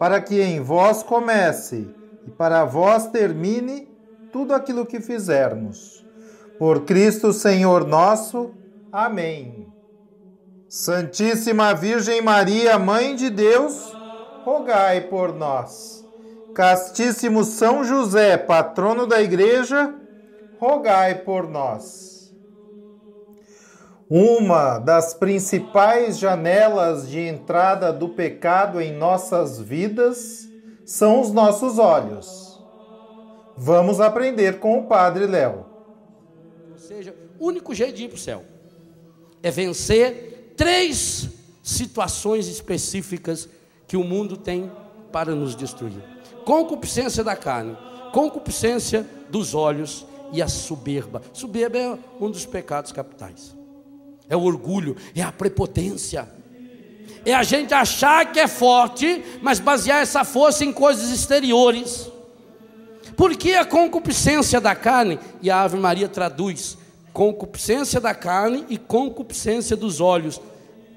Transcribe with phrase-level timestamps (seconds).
[0.00, 1.86] para que em vós comece
[2.26, 3.86] e para vós termine
[4.32, 6.02] tudo aquilo que fizermos.
[6.58, 8.50] Por Cristo Senhor nosso.
[8.90, 9.70] Amém.
[10.66, 13.94] Santíssima Virgem Maria, Mãe de Deus,
[14.42, 16.02] rogai por nós.
[16.54, 19.94] Castíssimo São José, patrono da Igreja,
[20.58, 22.09] rogai por nós.
[24.12, 30.48] Uma das principais janelas de entrada do pecado em nossas vidas
[30.84, 32.60] são os nossos olhos.
[33.56, 35.64] Vamos aprender com o Padre Léo.
[36.72, 38.42] Ou seja, o único jeito de ir para o céu
[39.44, 41.28] é vencer três
[41.62, 43.48] situações específicas
[43.86, 44.72] que o mundo tem
[45.12, 46.02] para nos destruir:
[46.44, 47.78] concupiscência da carne,
[48.12, 51.22] concupiscência dos olhos e a soberba.
[51.32, 53.59] Soberba é um dos pecados capitais
[54.30, 56.26] é o orgulho, é a prepotência.
[57.24, 62.08] É a gente achar que é forte, mas basear essa força em coisas exteriores.
[63.16, 66.78] Porque a concupiscência da carne, e a Ave Maria traduz
[67.12, 70.40] concupiscência da carne e concupiscência dos olhos.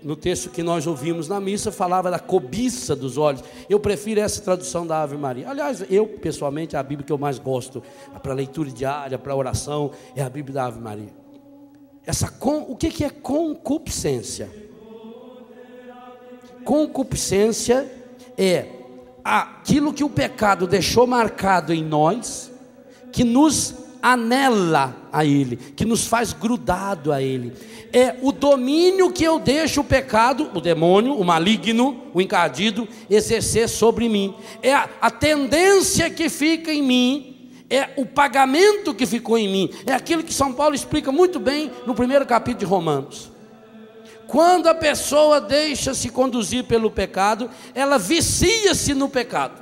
[0.01, 3.43] No texto que nós ouvimos na missa, falava da cobiça dos olhos.
[3.69, 5.49] Eu prefiro essa tradução da Ave Maria.
[5.49, 7.81] Aliás, eu, pessoalmente, é a Bíblia que eu mais gosto
[8.21, 11.22] para leitura diária, para oração, é a Bíblia da Ave Maria.
[12.05, 14.49] Essa o que, que é concupiscência?
[16.65, 17.89] Concupiscência
[18.37, 18.65] é
[19.23, 22.51] aquilo que o pecado deixou marcado em nós,
[23.11, 27.53] que nos anela a Ele, que nos faz grudado a Ele.
[27.93, 33.69] É o domínio que eu deixo o pecado, o demônio, o maligno, o encardido, exercer
[33.69, 34.35] sobre mim.
[34.61, 37.32] É a, a tendência que fica em mim
[37.69, 39.69] é o pagamento que ficou em mim.
[39.85, 43.31] É aquilo que São Paulo explica muito bem no primeiro capítulo de Romanos.
[44.27, 49.61] Quando a pessoa deixa se conduzir pelo pecado, ela vicia-se no pecado.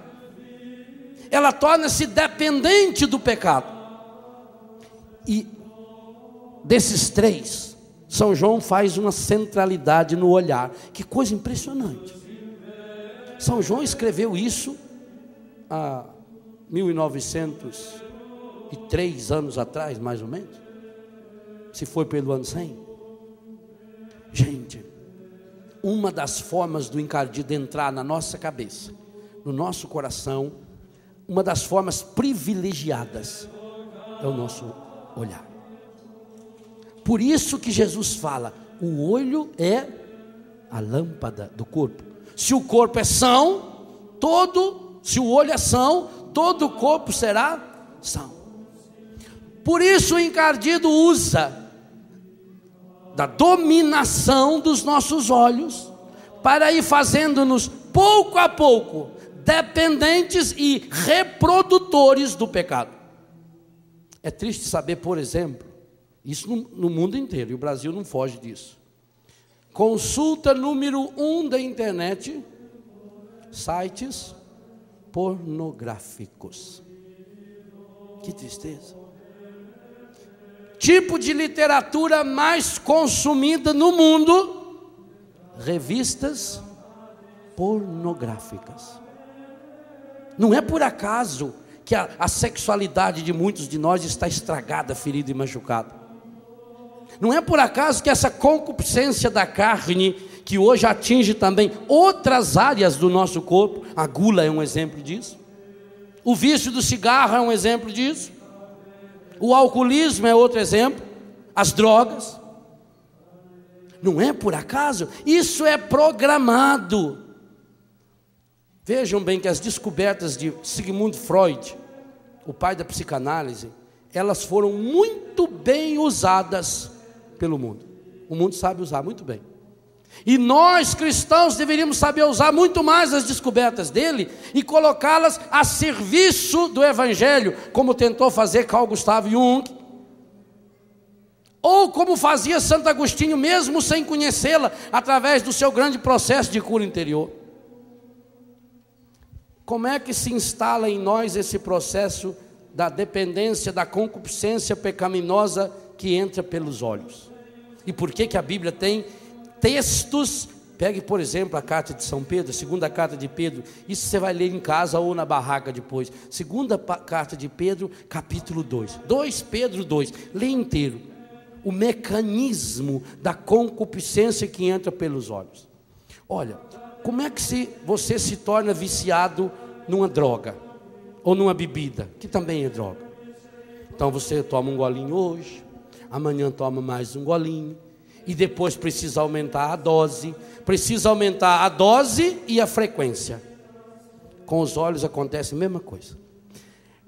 [1.29, 3.65] Ela torna-se dependente do pecado.
[5.27, 5.47] E
[6.63, 7.75] desses três,
[8.07, 10.71] São João faz uma centralidade no olhar.
[10.93, 12.15] Que coisa impressionante.
[13.39, 14.77] São João escreveu isso
[15.69, 16.03] há
[16.71, 20.55] 1903 anos atrás, mais ou menos,
[21.73, 22.79] se foi pelo ano 100.
[24.31, 24.85] Gente,
[25.83, 28.93] uma das formas do encardido entrar na nossa cabeça,
[29.43, 30.51] no nosso coração,
[31.27, 33.49] uma das formas privilegiadas
[34.21, 34.73] é o nosso
[35.15, 35.47] olhar.
[37.03, 39.87] Por isso que Jesus fala: o olho é
[40.69, 42.03] a lâmpada do corpo.
[42.35, 47.87] Se o corpo é são, todo, se o olho é são, todo o corpo será
[48.01, 48.31] são.
[49.63, 51.57] Por isso o encardido usa
[53.15, 55.91] da dominação dos nossos olhos
[56.41, 59.11] para ir fazendo-nos pouco a pouco
[59.43, 62.91] dependentes e reprodutores do pecado.
[64.23, 65.67] É triste saber, por exemplo,
[66.23, 68.77] isso no, no mundo inteiro, e o Brasil não foge disso.
[69.73, 72.43] Consulta número um da internet,
[73.51, 74.35] sites
[75.11, 76.83] pornográficos.
[78.23, 78.95] Que tristeza.
[80.77, 84.89] Tipo de literatura mais consumida no mundo:
[85.57, 86.61] revistas
[87.55, 88.99] pornográficas.
[90.37, 91.53] Não é por acaso
[91.85, 95.93] que a, a, sexualidade de muitos de nós está estragada, ferida e machucada.
[97.19, 102.95] Não é por acaso que essa concupiscência da carne que hoje atinge também outras áreas
[102.95, 103.83] do nosso corpo.
[103.95, 105.39] A gula é um exemplo disso.
[106.23, 108.31] O vício do cigarro é um exemplo disso.
[109.39, 111.03] O alcoolismo é outro exemplo.
[111.55, 112.39] As drogas.
[114.01, 117.19] Não é por acaso, isso é programado.
[118.83, 121.77] Vejam bem que as descobertas de Sigmund Freud,
[122.47, 123.69] o pai da psicanálise,
[124.11, 126.91] elas foram muito bem usadas
[127.37, 127.85] pelo mundo.
[128.27, 129.50] O mundo sabe usar muito bem.
[130.25, 136.67] E nós cristãos deveríamos saber usar muito mais as descobertas dele e colocá-las a serviço
[136.67, 139.63] do Evangelho, como tentou fazer Carl Gustav Jung,
[141.61, 146.83] ou como fazia Santo Agostinho, mesmo sem conhecê-la, através do seu grande processo de cura
[146.83, 147.29] interior.
[149.65, 152.35] Como é que se instala em nós esse processo
[152.73, 157.31] da dependência, da concupiscência pecaminosa que entra pelos olhos?
[157.85, 159.05] E por que, que a Bíblia tem
[159.61, 160.49] textos?
[160.77, 164.17] Pegue, por exemplo, a carta de São Pedro, a segunda carta de Pedro, isso você
[164.17, 166.11] vai ler em casa ou na barraca depois.
[166.27, 169.01] Segunda carta de Pedro, capítulo 2.
[169.07, 170.99] 2 Pedro 2, lê inteiro
[171.63, 175.67] o mecanismo da concupiscência que entra pelos olhos.
[176.27, 176.57] Olha,
[177.03, 179.51] como é que se, você se torna viciado
[179.87, 180.55] numa droga
[181.23, 183.11] ou numa bebida, que também é droga?
[183.93, 185.63] Então você toma um golinho hoje,
[186.09, 187.77] amanhã toma mais um golinho,
[188.25, 190.35] e depois precisa aumentar a dose,
[190.65, 193.41] precisa aumentar a dose e a frequência.
[194.45, 196.17] Com os olhos acontece a mesma coisa.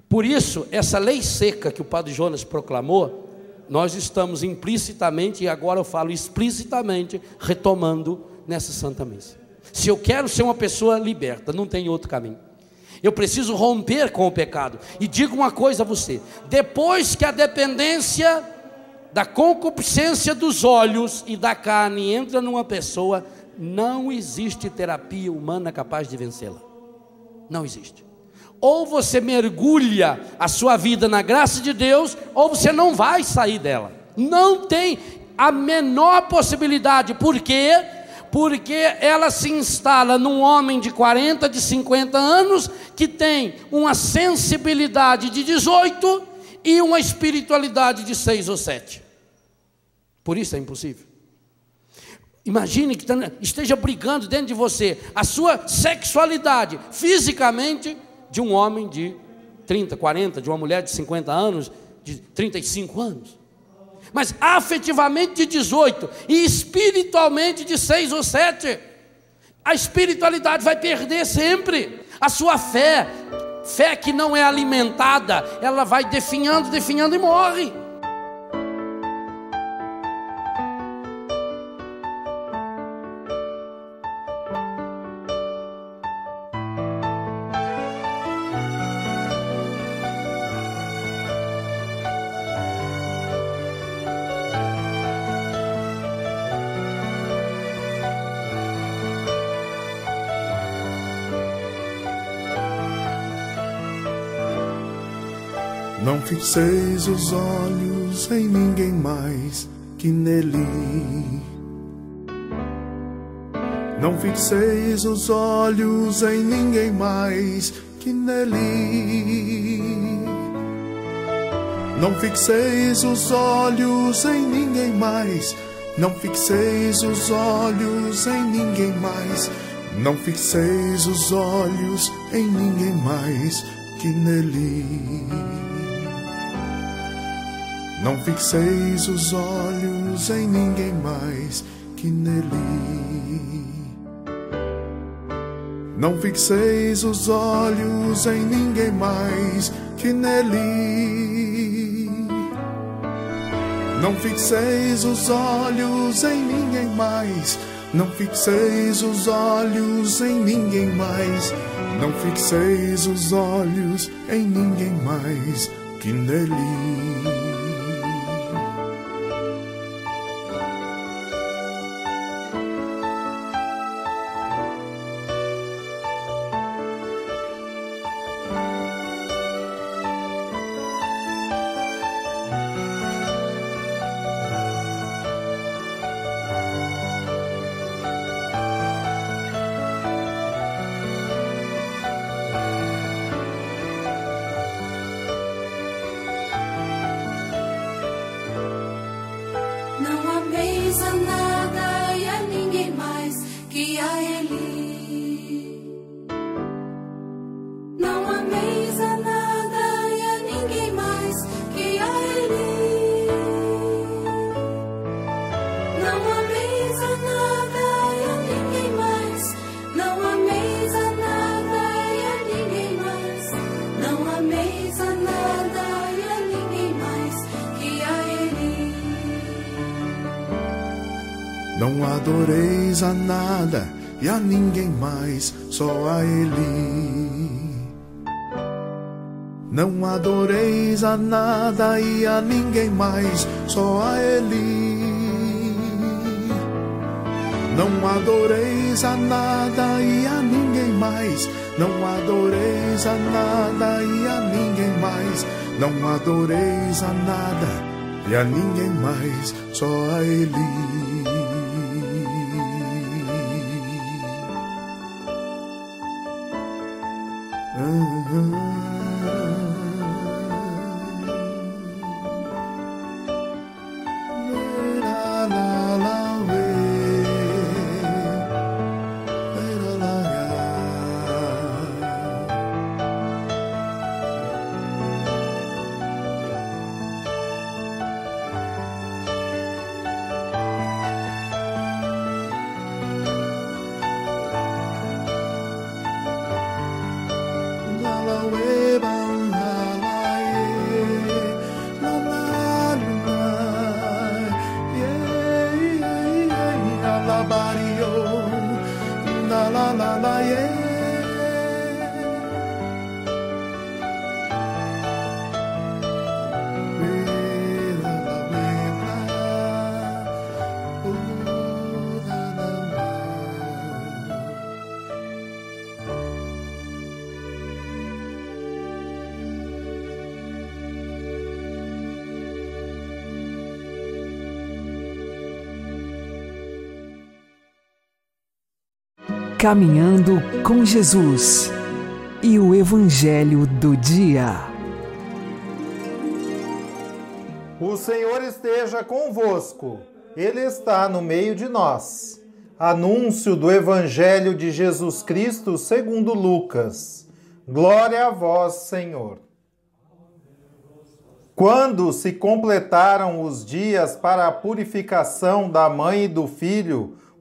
[0.08, 3.30] Por isso, essa lei seca que o Padre Jonas proclamou,
[3.68, 9.36] nós estamos implicitamente, e agora eu falo explicitamente, retomando nessa Santa Missa.
[9.72, 12.38] Se eu quero ser uma pessoa liberta, não tem outro caminho.
[13.02, 14.78] Eu preciso romper com o pecado.
[15.00, 18.53] E digo uma coisa a você: depois que a dependência
[19.14, 23.24] da concupiscência dos olhos e da carne entra numa pessoa,
[23.56, 26.60] não existe terapia humana capaz de vencê-la.
[27.48, 28.04] Não existe
[28.66, 33.58] ou você mergulha a sua vida na graça de Deus, ou você não vai sair
[33.58, 33.92] dela.
[34.16, 34.98] Não tem
[35.36, 37.12] a menor possibilidade.
[37.12, 37.72] Por quê?
[38.32, 45.28] Porque ela se instala num homem de 40, de 50 anos, que tem uma sensibilidade
[45.28, 46.22] de 18
[46.64, 49.03] e uma espiritualidade de 6 ou 7.
[50.24, 51.06] Por isso é impossível.
[52.44, 53.06] Imagine que
[53.40, 57.96] esteja brigando dentro de você a sua sexualidade, fisicamente,
[58.30, 59.14] de um homem de
[59.66, 61.70] 30, 40, de uma mulher de 50 anos,
[62.02, 63.38] de 35 anos.
[64.12, 68.78] Mas afetivamente de 18 e espiritualmente de 6 ou 7.
[69.64, 72.00] A espiritualidade vai perder sempre.
[72.20, 73.08] A sua fé,
[73.64, 77.83] fé que não é alimentada, ela vai definhando, definhando e morre.
[106.04, 109.66] Não fixeis os olhos em ninguém mais
[109.96, 110.66] que nele.
[114.02, 118.58] Não fixeis os olhos em ninguém mais que nele.
[121.98, 125.56] Não fixeis os olhos em ninguém mais.
[125.96, 129.50] Não fixeis os olhos em ninguém mais.
[129.96, 133.64] Não fixeis os olhos em ninguém mais
[134.02, 134.84] que nele.
[138.04, 141.64] Não fixeis os olhos em ninguém mais
[141.96, 142.44] que nele.
[145.96, 152.10] Não fixeis os olhos em ninguém mais que nele.
[154.02, 157.58] Não fixeis os olhos em ninguém mais.
[157.94, 161.54] Não fixeis os olhos em ninguém mais.
[162.02, 165.70] Não fixeis os olhos em ninguém mais
[166.00, 167.33] que nele.
[232.24, 233.86] Adoreis a nada
[234.22, 237.84] e a ninguém mais, só a Ele.
[239.70, 245.04] Não adoreis a nada e a ninguém mais, só a Ele.
[247.76, 251.46] Não adoreis a nada e a ninguém mais,
[251.78, 255.46] não adoreis a nada e a ninguém mais,
[255.78, 257.84] não adoreis a nada
[258.30, 259.84] e a ninguém mais, só
[260.16, 261.03] a Ele.
[339.64, 341.70] Caminhando com Jesus
[342.42, 344.56] e o Evangelho do Dia.
[347.80, 350.00] O Senhor esteja convosco,
[350.36, 352.42] Ele está no meio de nós.
[352.78, 357.26] Anúncio do Evangelho de Jesus Cristo segundo Lucas.
[357.66, 359.38] Glória a vós, Senhor.
[361.56, 367.16] Quando se completaram os dias para a purificação da mãe e do filho,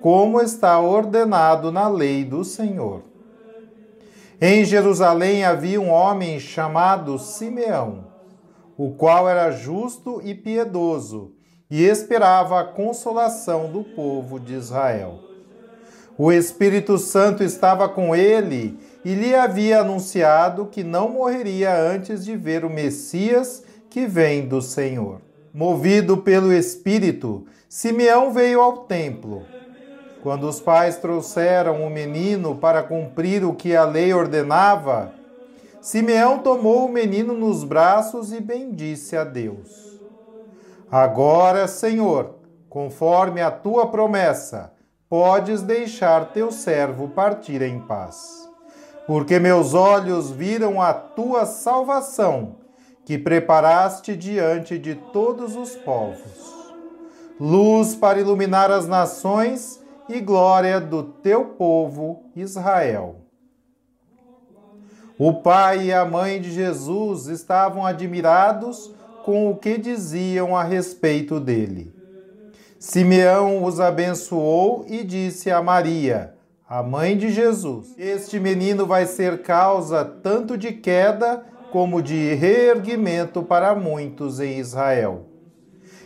[0.00, 3.02] como está ordenado na lei do Senhor.
[4.40, 8.06] Em Jerusalém havia um homem chamado Simeão,
[8.76, 11.32] o qual era justo e piedoso
[11.68, 15.18] e esperava a consolação do povo de Israel.
[16.16, 22.36] O Espírito Santo estava com ele e lhe havia anunciado que não morreria antes de
[22.36, 25.20] ver o Messias que vem do Senhor.
[25.52, 29.44] Movido pelo Espírito, Simeão veio ao templo
[30.22, 35.12] quando os pais trouxeram o menino para cumprir o que a lei ordenava,
[35.80, 40.00] Simeão tomou o menino nos braços e bendisse a Deus.
[40.90, 42.34] Agora, Senhor,
[42.68, 44.72] conforme a tua promessa,
[45.08, 48.48] podes deixar teu servo partir em paz.
[49.06, 52.56] Porque meus olhos viram a tua salvação,
[53.04, 56.58] que preparaste diante de todos os povos.
[57.40, 59.77] Luz para iluminar as nações
[60.08, 63.16] e glória do teu povo Israel.
[65.18, 68.92] O pai e a mãe de Jesus estavam admirados
[69.24, 71.92] com o que diziam a respeito dele.
[72.78, 76.34] Simeão os abençoou e disse a Maria,
[76.68, 83.42] a mãe de Jesus: Este menino vai ser causa tanto de queda como de reerguimento
[83.42, 85.26] para muitos em Israel.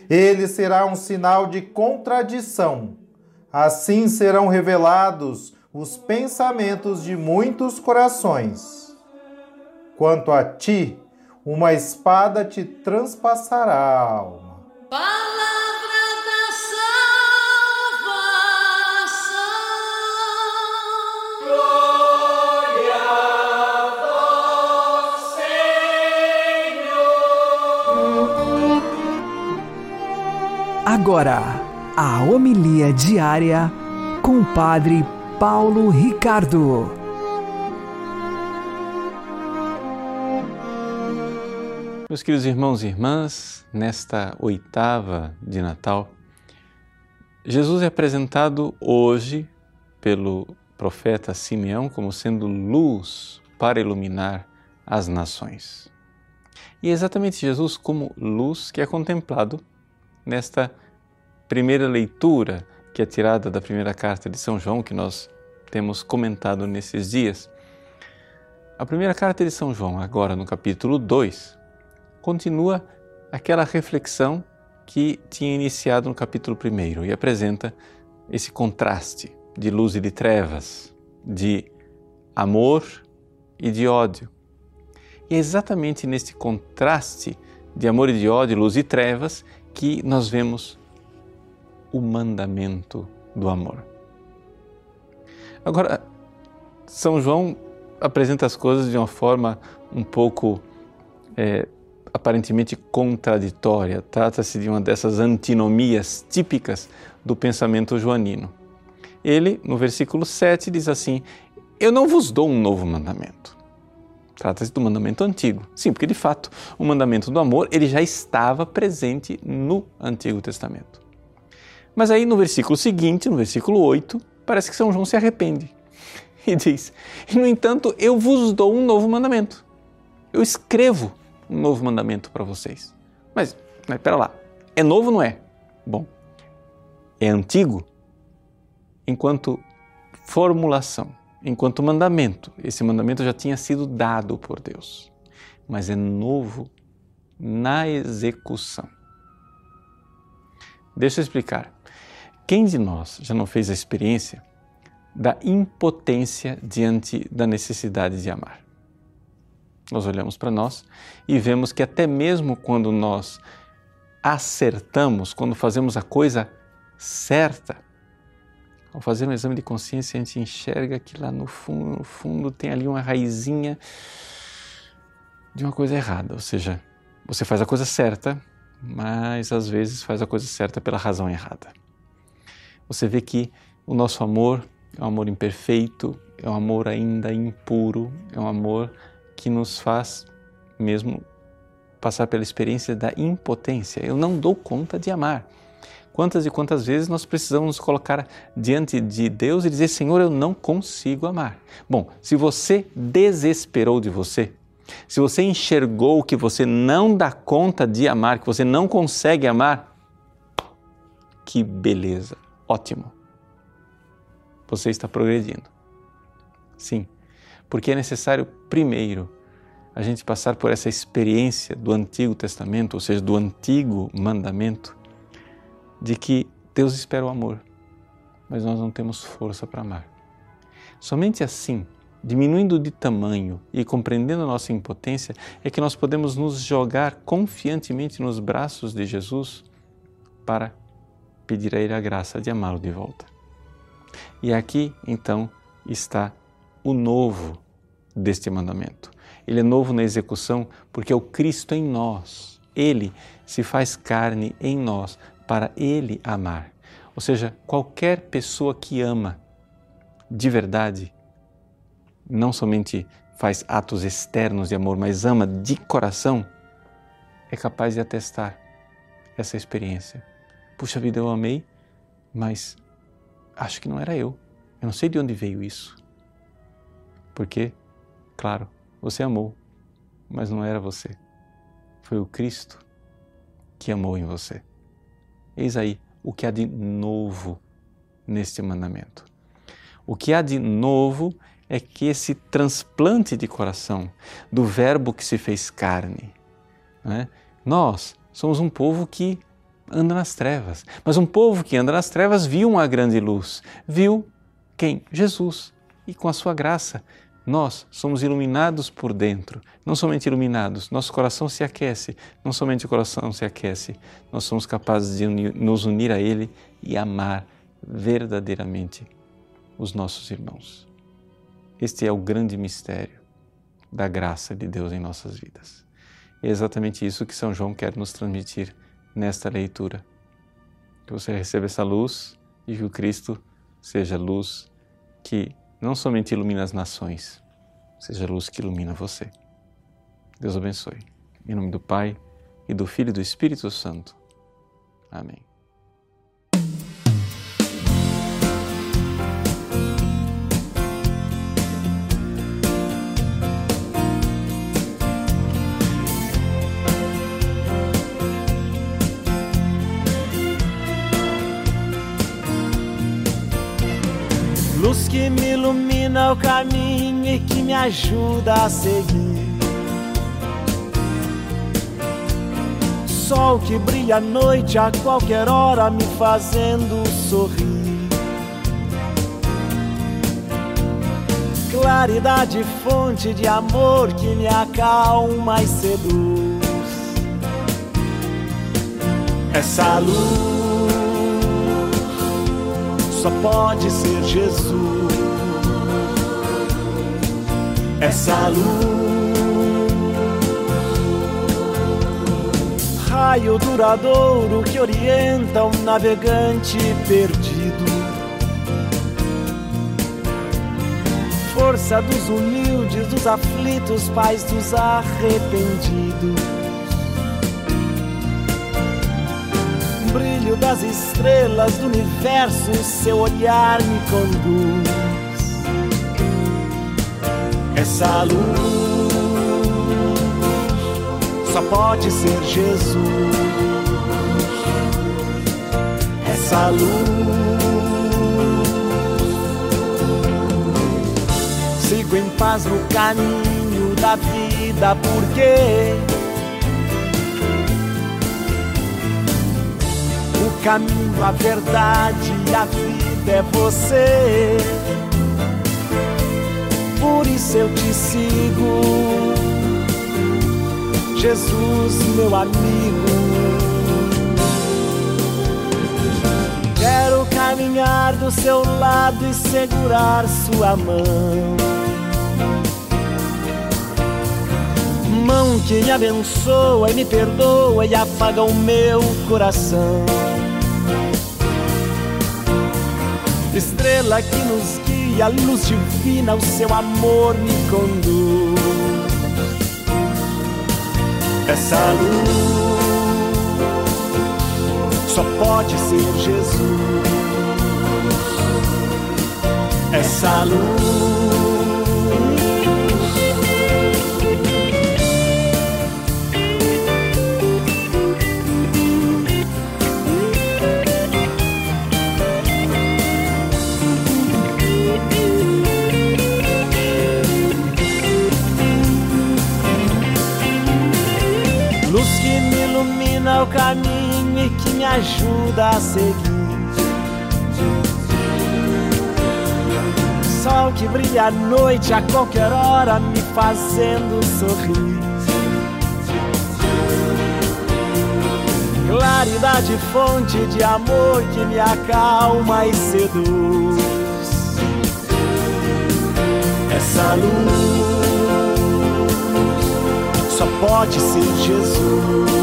[0.09, 3.02] Ele será um sinal de contradição
[3.53, 8.97] Assim serão revelados os pensamentos de muitos corações.
[9.95, 10.99] Quanto a ti,
[11.45, 14.63] uma espada te transpassará a alma.
[14.89, 16.51] Palavra da
[18.01, 18.33] salvação.
[21.43, 23.93] Glória a
[25.05, 25.21] vós,
[26.75, 27.11] Senhor.
[30.87, 31.52] Agora
[31.95, 33.71] a homilia diária
[34.23, 35.05] com o Padre
[35.39, 36.91] Paulo Ricardo.
[42.09, 46.09] Meus queridos irmãos e irmãs, nesta oitava de Natal,
[47.45, 49.47] Jesus é apresentado hoje
[50.01, 54.47] pelo profeta Simeão como sendo luz para iluminar
[54.83, 55.91] as nações.
[56.81, 59.59] E é exatamente Jesus como luz que é contemplado
[60.25, 60.71] nesta
[61.53, 65.29] primeira leitura que é tirada da primeira carta de São João que nós
[65.69, 67.47] temos comentado nesses dias.
[68.75, 71.55] A primeira carta de São João, agora no capítulo 2,
[72.23, 72.83] continua
[73.31, 74.43] aquela reflexão
[74.83, 77.71] que tinha iniciado no capítulo 1 e apresenta
[78.31, 80.91] esse contraste de luz e de trevas,
[81.23, 81.71] de
[82.35, 82.83] amor
[83.59, 84.27] e de ódio.
[85.29, 87.37] E é exatamente neste contraste
[87.75, 90.81] de amor e de ódio, luz e trevas, que nós vemos
[91.93, 93.85] o mandamento do amor.
[95.63, 96.03] Agora,
[96.85, 97.55] São João
[98.01, 99.57] apresenta as coisas de uma forma
[99.95, 100.59] um pouco
[101.37, 101.67] é,
[102.13, 104.01] aparentemente contraditória.
[104.01, 106.89] Trata-se de uma dessas antinomias típicas
[107.23, 108.51] do pensamento joanino.
[109.23, 111.21] Ele, no versículo 7, diz assim:
[111.79, 113.55] Eu não vos dou um novo mandamento.
[114.35, 115.65] Trata-se do mandamento antigo.
[115.75, 121.02] Sim, porque de fato o mandamento do amor ele já estava presente no Antigo Testamento.
[121.95, 125.69] Mas aí no versículo seguinte, no versículo 8, parece que São João se arrepende
[126.45, 126.91] e diz:
[127.33, 129.63] No entanto, eu vos dou um novo mandamento.
[130.31, 131.11] Eu escrevo
[131.49, 132.93] um novo mandamento para vocês.
[133.35, 133.55] Mas,
[133.87, 134.31] mas pera lá,
[134.75, 135.37] é novo não é?
[135.85, 136.05] Bom,
[137.19, 137.85] é antigo
[139.05, 139.59] enquanto
[140.25, 142.51] formulação, enquanto mandamento.
[142.63, 145.11] Esse mandamento já tinha sido dado por Deus,
[145.67, 146.69] mas é novo
[147.39, 148.87] na execução.
[150.95, 151.73] Deixa eu explicar.
[152.45, 154.43] Quem de nós já não fez a experiência
[155.15, 158.59] da impotência diante da necessidade de amar?
[159.91, 160.83] Nós olhamos para nós
[161.27, 163.39] e vemos que até mesmo quando nós
[164.21, 166.49] acertamos, quando fazemos a coisa
[166.97, 167.77] certa,
[168.93, 172.51] ao fazer um exame de consciência, a gente enxerga que lá no fundo, no fundo
[172.51, 173.77] tem ali uma raizinha
[175.55, 176.33] de uma coisa errada.
[176.33, 176.79] Ou seja,
[177.25, 178.39] você faz a coisa certa,
[178.81, 181.82] mas às vezes faz a coisa certa pela razão errada.
[182.87, 183.51] Você vê que
[183.85, 184.63] o nosso amor
[184.97, 188.91] é um amor imperfeito, é um amor ainda impuro, é um amor
[189.35, 190.25] que nos faz
[190.77, 191.23] mesmo
[191.99, 194.05] passar pela experiência da impotência.
[194.05, 195.47] Eu não dou conta de amar.
[196.11, 200.29] Quantas e quantas vezes nós precisamos nos colocar diante de Deus e dizer: Senhor, eu
[200.29, 201.57] não consigo amar.
[201.89, 204.53] Bom, se você desesperou de você,
[205.07, 209.95] se você enxergou que você não dá conta de amar, que você não consegue amar,
[211.45, 212.37] que beleza,
[212.73, 213.11] ótimo.
[214.67, 215.69] Você está progredindo.
[216.77, 217.07] Sim,
[217.69, 219.29] porque é necessário primeiro
[219.95, 224.97] a gente passar por essa experiência do Antigo Testamento, ou seja, do antigo mandamento,
[226.01, 227.61] de que Deus espera o amor,
[228.49, 230.07] mas nós não temos força para amar.
[230.99, 231.85] Somente assim,
[232.23, 238.21] diminuindo de tamanho e compreendendo a nossa impotência, é que nós podemos nos jogar confiantemente
[238.21, 239.63] nos braços de Jesus
[240.43, 240.73] para
[241.45, 243.25] pedir a Ele a graça de amá-lo de volta.
[244.41, 245.49] E aqui, então,
[245.85, 246.31] está
[246.83, 247.57] o novo
[248.15, 249.11] deste mandamento.
[249.47, 252.59] Ele é novo na execução porque é o Cristo em nós.
[252.75, 253.13] Ele
[253.45, 256.71] se faz carne em nós para Ele amar.
[257.15, 259.39] Ou seja, qualquer pessoa que ama
[260.29, 261.13] de verdade,
[262.27, 263.05] não somente
[263.37, 266.45] faz atos externos de amor, mas ama de coração,
[267.51, 268.57] é capaz de atestar
[269.37, 270.32] essa experiência.
[270.77, 271.63] Puxa vida, eu amei,
[272.33, 272.75] mas
[273.55, 274.37] acho que não era eu.
[274.81, 275.95] Eu não sei de onde veio isso.
[277.33, 277.71] Porque,
[278.35, 278.67] claro,
[279.01, 279.55] você amou,
[280.29, 281.11] mas não era você.
[282.01, 282.79] Foi o Cristo
[283.79, 284.61] que amou em você.
[285.55, 287.59] Eis aí o que há de novo
[288.25, 289.25] neste mandamento.
[290.05, 291.33] O que há de novo
[291.69, 294.11] é que esse transplante de coração
[294.51, 296.33] do Verbo que se fez carne.
[297.03, 297.27] Né?
[297.65, 299.39] Nós somos um povo que
[299.93, 303.61] anda nas trevas, mas um povo que anda nas trevas viu uma grande luz.
[303.87, 304.27] Viu
[304.75, 305.03] quem?
[305.11, 305.71] Jesus.
[306.05, 307.03] E com a sua graça
[307.45, 312.89] nós somos iluminados por dentro, não somente iluminados, nosso coração se aquece, não somente o
[312.89, 313.95] coração se aquece,
[314.31, 316.49] nós somos capazes de nos unir a Ele
[316.81, 317.45] e amar
[317.85, 319.05] verdadeiramente
[319.77, 320.87] os nossos irmãos.
[321.81, 323.19] Este é o grande mistério
[323.91, 325.85] da graça de Deus em nossas vidas.
[326.41, 328.73] É exatamente isso que São João quer nos transmitir
[329.15, 330.05] nesta leitura.
[331.05, 333.41] Que você receba essa luz e que o Cristo
[333.81, 334.71] seja luz
[335.23, 337.43] que não somente ilumina as nações,
[337.99, 339.29] seja luz que ilumina você.
[340.39, 340.99] Deus abençoe.
[341.47, 342.17] Em nome do Pai,
[342.67, 344.15] e do Filho e do Espírito Santo.
[345.11, 345.52] Amém.
[364.93, 369.57] Luz que me ilumina o caminho e que me ajuda a seguir.
[373.07, 378.07] Sol que brilha à noite a qualquer hora, me fazendo sorrir.
[381.71, 386.61] Claridade, fonte de amor que me acalma e seduz.
[389.55, 390.52] Essa luz
[393.23, 395.13] só pode ser Jesus.
[398.01, 398.65] Essa luz,
[403.07, 407.93] raio duradouro que orienta um navegante perdido.
[411.53, 416.62] Força dos humildes, dos aflitos, paz dos arrependidos.
[420.53, 425.63] Brilho das estrelas do universo, seu olhar me conduz.
[427.75, 429.13] Essa luz
[431.51, 432.95] só pode ser Jesus.
[436.31, 436.83] Essa luz
[441.81, 446.12] sigo em paz no caminho da vida, porque
[450.63, 454.57] caminho, a verdade e a vida é você.
[456.99, 459.33] Por isso eu te sigo,
[461.17, 463.13] Jesus, meu amigo.
[466.77, 471.57] Quero caminhar do seu lado e segurar sua mão.
[475.25, 480.22] Mão que me abençoa e me perdoa e apaga o meu coração.
[483.83, 488.57] Estrela que nos guia, luz divina, o seu amor me conduz.
[491.49, 492.29] Essa luz
[495.09, 496.79] só pode ser Jesus.
[499.91, 501.52] Essa luz.
[523.53, 526.33] Caminho e que me ajuda a seguir.
[530.41, 534.93] Sol que brilha à noite a qualquer hora, me fazendo sorrir.
[538.87, 543.77] Claridade, fonte de amor que me acalma e seduz.
[546.75, 547.73] Essa luz
[550.37, 552.42] só pode ser Jesus.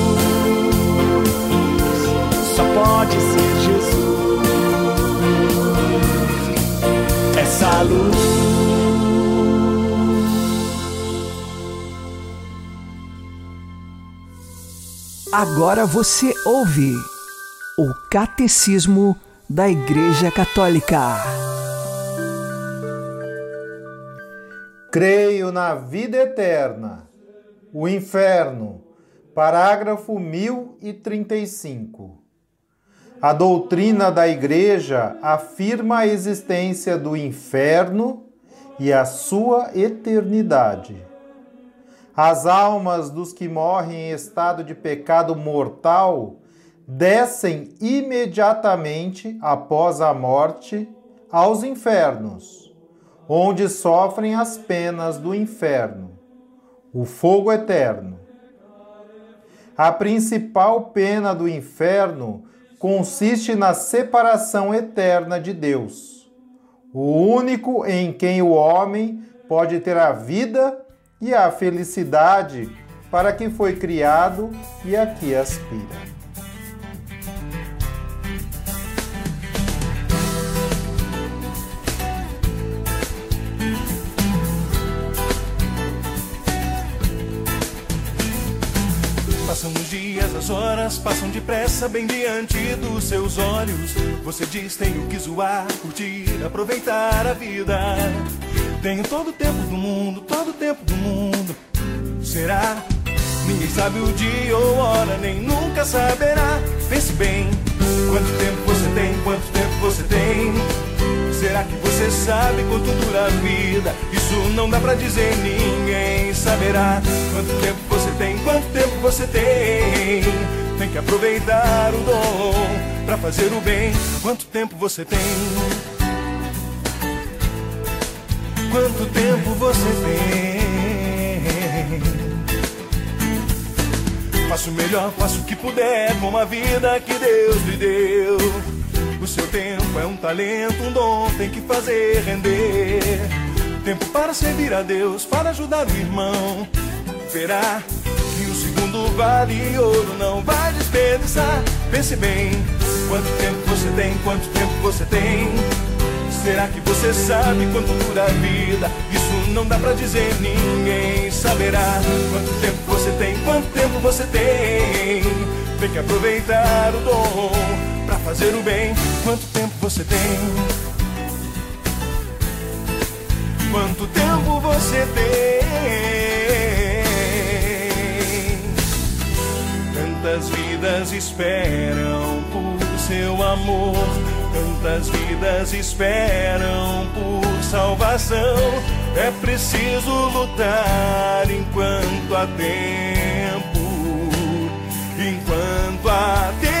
[3.11, 3.91] pode ser Jesus.
[7.37, 8.15] Essa luz.
[15.33, 16.93] Agora você ouve
[17.77, 19.15] o Catecismo
[19.49, 21.17] da Igreja Católica.
[24.91, 27.07] Creio na vida eterna.
[27.73, 28.83] O inferno.
[29.33, 32.20] Parágrafo 1035.
[33.21, 38.23] A doutrina da Igreja afirma a existência do inferno
[38.79, 41.05] e a sua eternidade.
[42.17, 46.37] As almas dos que morrem em estado de pecado mortal
[46.87, 50.89] descem imediatamente após a morte
[51.31, 52.73] aos infernos,
[53.29, 56.17] onde sofrem as penas do inferno,
[56.91, 58.19] o fogo eterno.
[59.77, 62.49] A principal pena do inferno
[62.81, 66.27] consiste na separação eterna de Deus,
[66.91, 70.83] o único em quem o homem pode ter a vida
[71.21, 72.75] e a felicidade
[73.11, 74.49] para que foi criado
[74.83, 76.10] e a que aspira.
[90.41, 93.93] As horas passam depressa bem diante dos seus olhos.
[94.23, 97.77] Você diz: Tenho que zoar, curtir, aproveitar a vida.
[98.81, 101.55] Tenho todo o tempo do mundo, todo o tempo do mundo.
[102.23, 102.83] Será?
[103.45, 106.59] Ninguém sabe o dia ou hora, nem nunca saberá.
[106.89, 107.47] Pense bem:
[108.09, 110.90] quanto tempo você tem, quanto tempo você tem.
[111.41, 113.95] Será que você sabe quanto dura a vida?
[114.13, 117.01] Isso não dá pra dizer, ninguém saberá.
[117.33, 120.21] Quanto tempo você tem, quanto tempo você tem.
[120.77, 122.53] Tem que aproveitar o dom
[123.07, 123.91] pra fazer o bem.
[124.21, 125.17] Quanto tempo você tem?
[128.71, 132.01] Quanto tempo você tem?
[134.47, 138.80] Faça o melhor, faça o que puder com a vida que Deus lhe deu.
[139.21, 142.99] O seu tempo é um talento, um dom, tem que fazer render.
[143.85, 146.67] Tempo para servir a Deus, para ajudar o irmão.
[147.31, 147.83] Verá
[148.35, 151.61] que o segundo vale ouro, não vai desperdiçar.
[151.91, 152.49] Pense bem,
[153.07, 155.49] quanto tempo você tem, quanto tempo você tem.
[156.43, 158.89] Será que você sabe quanto dura a vida?
[159.11, 162.01] Isso não dá pra dizer, ninguém saberá.
[162.31, 165.21] Quanto tempo você tem, quanto tempo você tem.
[165.79, 167.90] Tem que aproveitar o dom
[168.31, 168.93] fazer o bem.
[169.25, 170.17] Quanto tempo você tem?
[173.69, 175.61] Quanto tempo você tem?
[179.93, 184.07] Tantas vidas esperam por seu amor.
[184.53, 188.55] Tantas vidas esperam por salvação.
[189.17, 193.81] É preciso lutar enquanto há tempo.
[195.19, 196.80] Enquanto há tempo.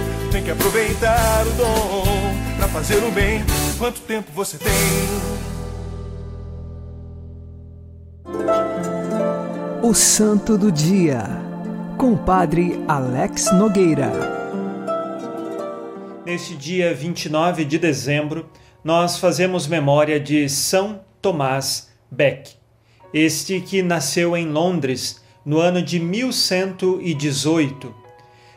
[0.31, 2.03] Tem que aproveitar o dom
[2.55, 3.43] pra fazer o bem.
[3.77, 4.71] Quanto tempo você tem?
[9.83, 11.23] O Santo do Dia,
[11.97, 14.09] com o Padre Alex Nogueira.
[16.25, 18.49] Neste dia 29 de dezembro,
[18.85, 22.51] nós fazemos memória de São Tomás Beck,
[23.13, 27.93] este que nasceu em Londres no ano de 1118.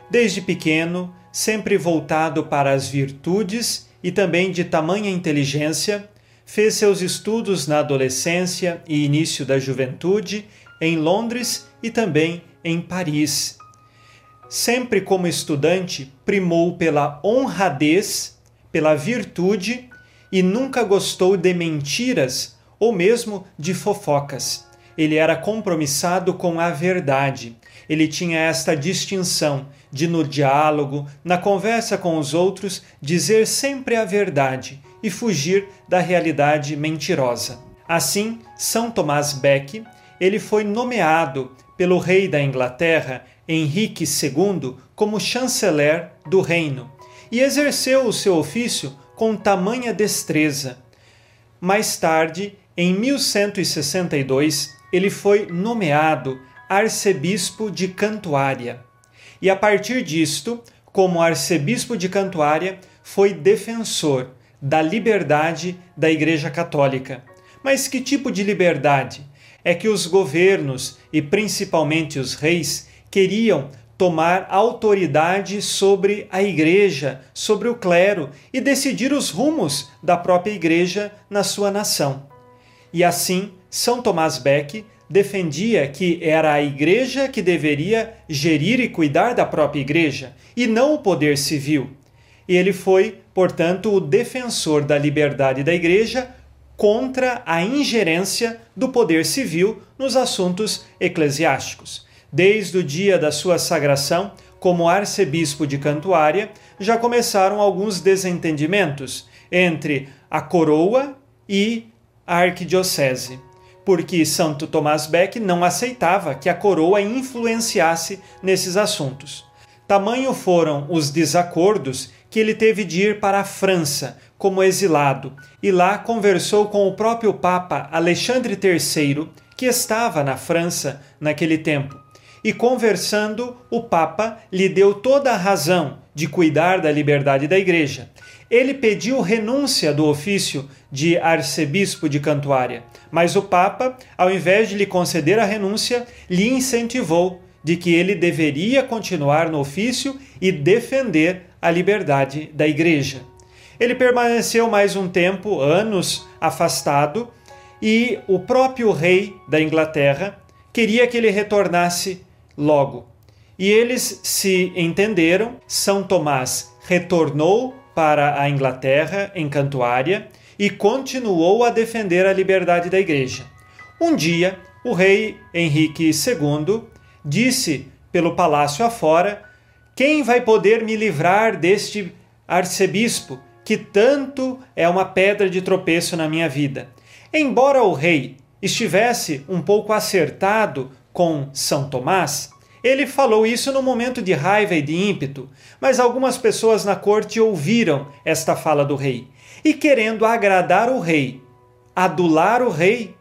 [0.09, 6.09] Desde pequeno, sempre voltado para as virtudes e também de tamanha inteligência,
[6.45, 10.45] fez seus estudos na adolescência e início da juventude
[10.79, 13.57] em Londres e também em Paris.
[14.47, 18.39] Sempre como estudante, primou pela honradez,
[18.71, 19.89] pela virtude
[20.31, 24.65] e nunca gostou de mentiras ou mesmo de fofocas.
[24.97, 27.57] Ele era compromissado com a verdade.
[27.89, 34.05] Ele tinha esta distinção de, no diálogo, na conversa com os outros, dizer sempre a
[34.05, 37.59] verdade e fugir da realidade mentirosa.
[37.87, 39.83] Assim, São Tomás Beck,
[40.19, 46.95] ele foi nomeado pelo rei da Inglaterra, Henrique II, como chanceler do reino
[47.31, 50.77] e exerceu o seu ofício com tamanha destreza.
[51.59, 58.83] Mais tarde, em 1162, ele foi nomeado arcebispo de Cantuária.
[59.41, 67.23] E a partir disto, como arcebispo de Cantuária, foi defensor da liberdade da Igreja Católica.
[67.63, 69.25] Mas que tipo de liberdade?
[69.63, 77.69] É que os governos e principalmente os reis queriam tomar autoridade sobre a igreja, sobre
[77.69, 82.27] o clero e decidir os rumos da própria igreja na sua nação.
[82.91, 89.33] E assim, São Tomás Beck defendia que era a igreja que deveria gerir e cuidar
[89.33, 91.91] da própria igreja e não o poder civil.
[92.47, 96.29] E ele foi, portanto, o defensor da liberdade da igreja
[96.77, 102.05] contra a ingerência do poder civil nos assuntos eclesiásticos.
[102.31, 110.09] Desde o dia da sua sagração, como arcebispo de Cantuária, já começaram alguns desentendimentos entre
[110.29, 111.15] a coroa
[111.47, 111.85] e
[112.25, 113.39] a arquidiocese.
[113.85, 119.45] Porque Santo Tomás Beck não aceitava que a coroa influenciasse nesses assuntos.
[119.87, 125.71] Tamanho foram os desacordos que ele teve de ir para a França como exilado e
[125.71, 131.97] lá conversou com o próprio Papa Alexandre III, que estava na França naquele tempo.
[132.43, 138.09] E conversando, o Papa lhe deu toda a razão de cuidar da liberdade da Igreja.
[138.49, 144.75] Ele pediu renúncia do ofício de arcebispo de Cantuária, mas o Papa, ao invés de
[144.75, 151.47] lhe conceder a renúncia, lhe incentivou de que ele deveria continuar no ofício e defender
[151.59, 153.23] a liberdade da Igreja.
[153.79, 157.29] Ele permaneceu mais um tempo, anos, afastado,
[157.81, 160.37] e o próprio rei da Inglaterra
[160.71, 162.21] queria que ele retornasse
[162.57, 163.07] logo.
[163.57, 165.57] E eles se entenderam.
[165.67, 170.27] São Tomás retornou para a Inglaterra, em Cantuária,
[170.59, 173.45] e continuou a defender a liberdade da igreja.
[173.99, 176.83] Um dia, o rei Henrique II
[177.23, 179.41] disse pelo palácio afora:
[179.95, 182.13] Quem vai poder me livrar deste
[182.47, 186.89] arcebispo que tanto é uma pedra de tropeço na minha vida?
[187.33, 192.49] Embora o rei estivesse um pouco acertado com São Tomás,
[192.85, 195.49] ele falou isso no momento de raiva e de ímpeto,
[195.81, 199.27] mas algumas pessoas na corte ouviram esta fala do rei
[199.63, 201.41] e, querendo agradar o rei,
[201.95, 203.15] adular o rei,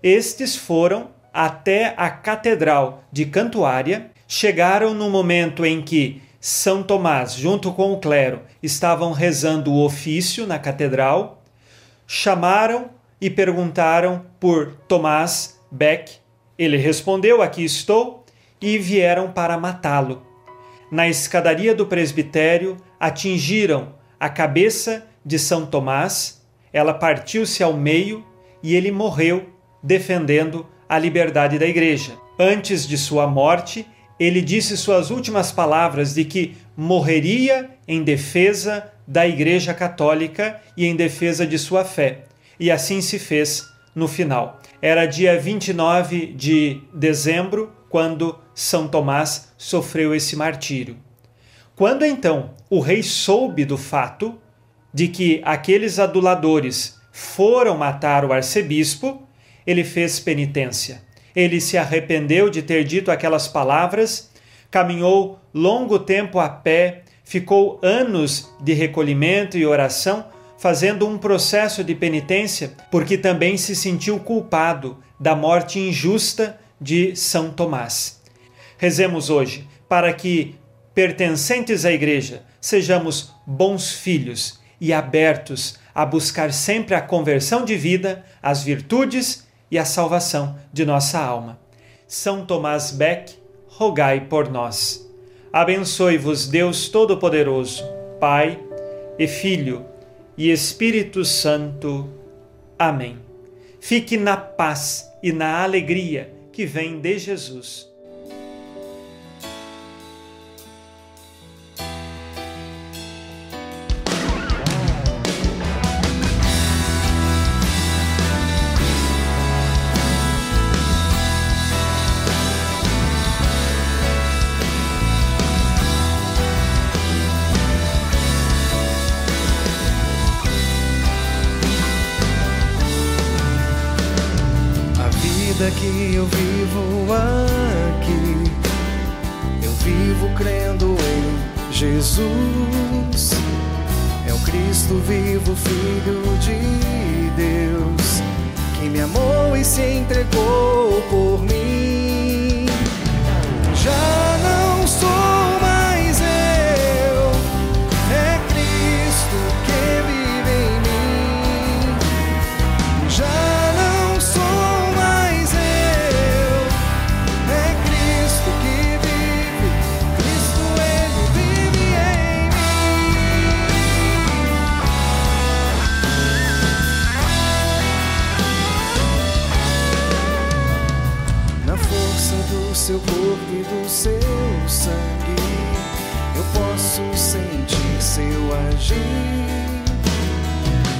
[0.00, 7.72] estes foram até a catedral de Cantuária, chegaram no momento em que São Tomás, junto
[7.72, 11.42] com o clero, estavam rezando o ofício na catedral,
[12.06, 16.18] chamaram e perguntaram por Tomás Beck.
[16.56, 18.24] Ele respondeu: Aqui estou
[18.60, 20.22] e vieram para matá-lo.
[20.90, 26.42] Na escadaria do presbitério, atingiram a cabeça de São Tomás,
[26.72, 28.24] ela partiu-se ao meio
[28.62, 29.48] e ele morreu
[29.82, 32.12] defendendo a liberdade da igreja.
[32.38, 33.86] Antes de sua morte,
[34.18, 40.96] ele disse suas últimas palavras de que morreria em defesa da Igreja Católica e em
[40.96, 42.24] defesa de sua fé.
[42.58, 44.60] E assim se fez no final.
[44.82, 50.96] Era dia 29 de dezembro quando São Tomás sofreu esse martírio.
[51.74, 54.38] Quando então o rei soube do fato
[54.92, 59.22] de que aqueles aduladores foram matar o arcebispo,
[59.66, 61.02] ele fez penitência.
[61.36, 64.30] Ele se arrependeu de ter dito aquelas palavras,
[64.70, 70.26] caminhou longo tempo a pé, ficou anos de recolhimento e oração,
[70.58, 77.50] fazendo um processo de penitência, porque também se sentiu culpado da morte injusta de São
[77.50, 78.20] Tomás.
[78.76, 80.54] Rezemos hoje para que,
[80.94, 88.24] pertencentes à Igreja, sejamos bons filhos e abertos a buscar sempre a conversão de vida,
[88.42, 91.58] as virtudes e a salvação de nossa alma.
[92.06, 93.34] São Tomás Beck,
[93.66, 95.06] rogai por nós.
[95.52, 97.84] Abençoe-vos Deus Todo-Poderoso,
[98.20, 98.58] Pai
[99.18, 99.84] e Filho
[100.36, 102.08] e Espírito Santo.
[102.78, 103.18] Amém.
[103.80, 107.87] Fique na paz e na alegria que vem de Jesus.
[141.78, 143.30] Jesus.
[144.26, 148.20] É o Cristo vivo, Filho de Deus,
[148.80, 152.66] que me amou e se entregou por mim.
[153.76, 155.37] Já não sou
[188.18, 189.84] seu agir.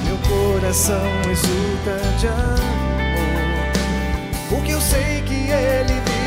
[0.05, 2.59] Meu coração exulta de amor,
[4.49, 6.18] porque eu sei que Ele vive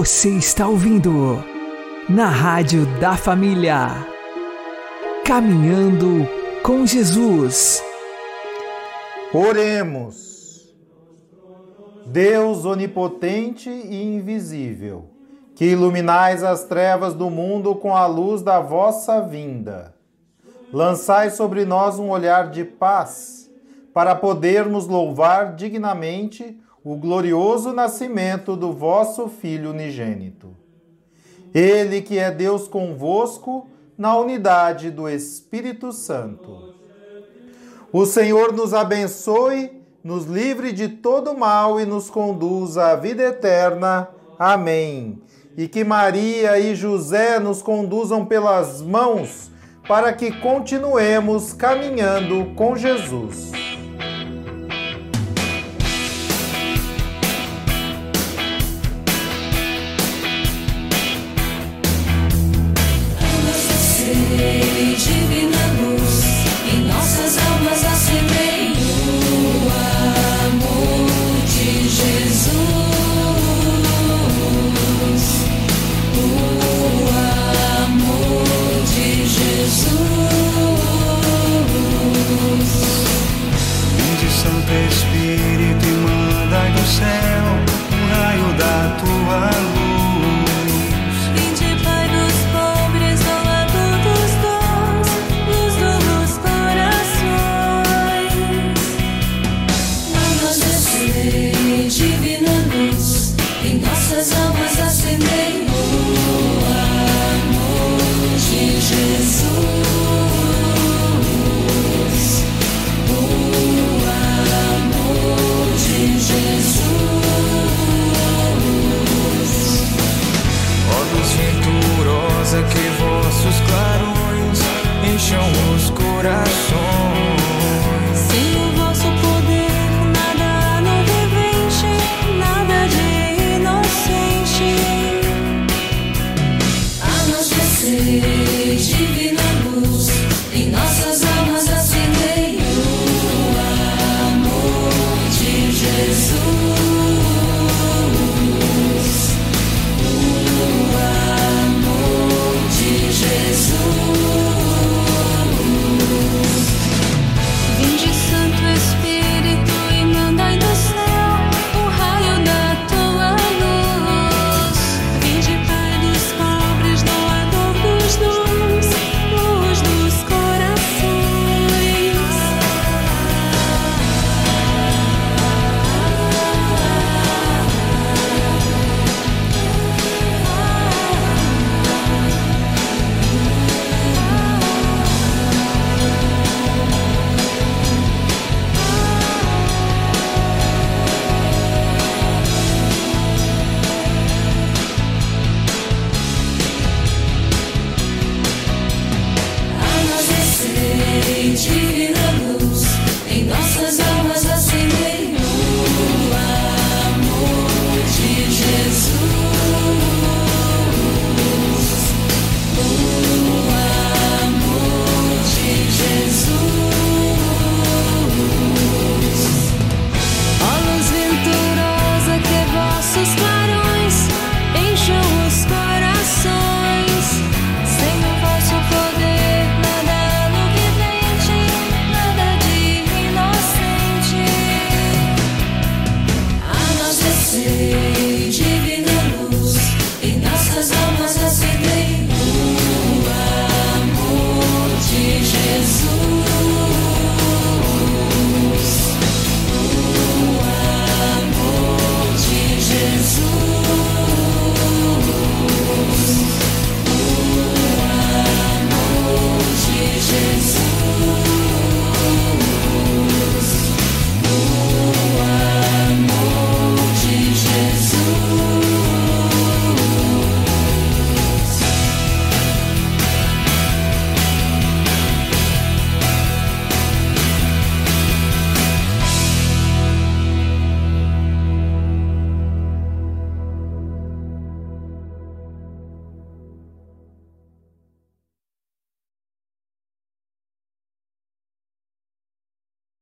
[0.00, 1.44] Você está ouvindo
[2.08, 3.88] na Rádio da Família.
[5.26, 6.26] Caminhando
[6.62, 7.82] com Jesus.
[9.30, 10.74] Oremos.
[12.06, 15.10] Deus onipotente e invisível,
[15.54, 19.94] que iluminais as trevas do mundo com a luz da vossa vinda.
[20.72, 23.50] Lançai sobre nós um olhar de paz,
[23.92, 30.56] para podermos louvar dignamente o glorioso nascimento do vosso Filho unigênito.
[31.52, 33.68] Ele que é Deus convosco
[33.98, 36.74] na unidade do Espírito Santo.
[37.92, 44.08] O Senhor nos abençoe, nos livre de todo mal e nos conduza à vida eterna.
[44.38, 45.20] Amém.
[45.56, 49.50] E que Maria e José nos conduzam pelas mãos
[49.86, 53.69] para que continuemos caminhando com Jesus.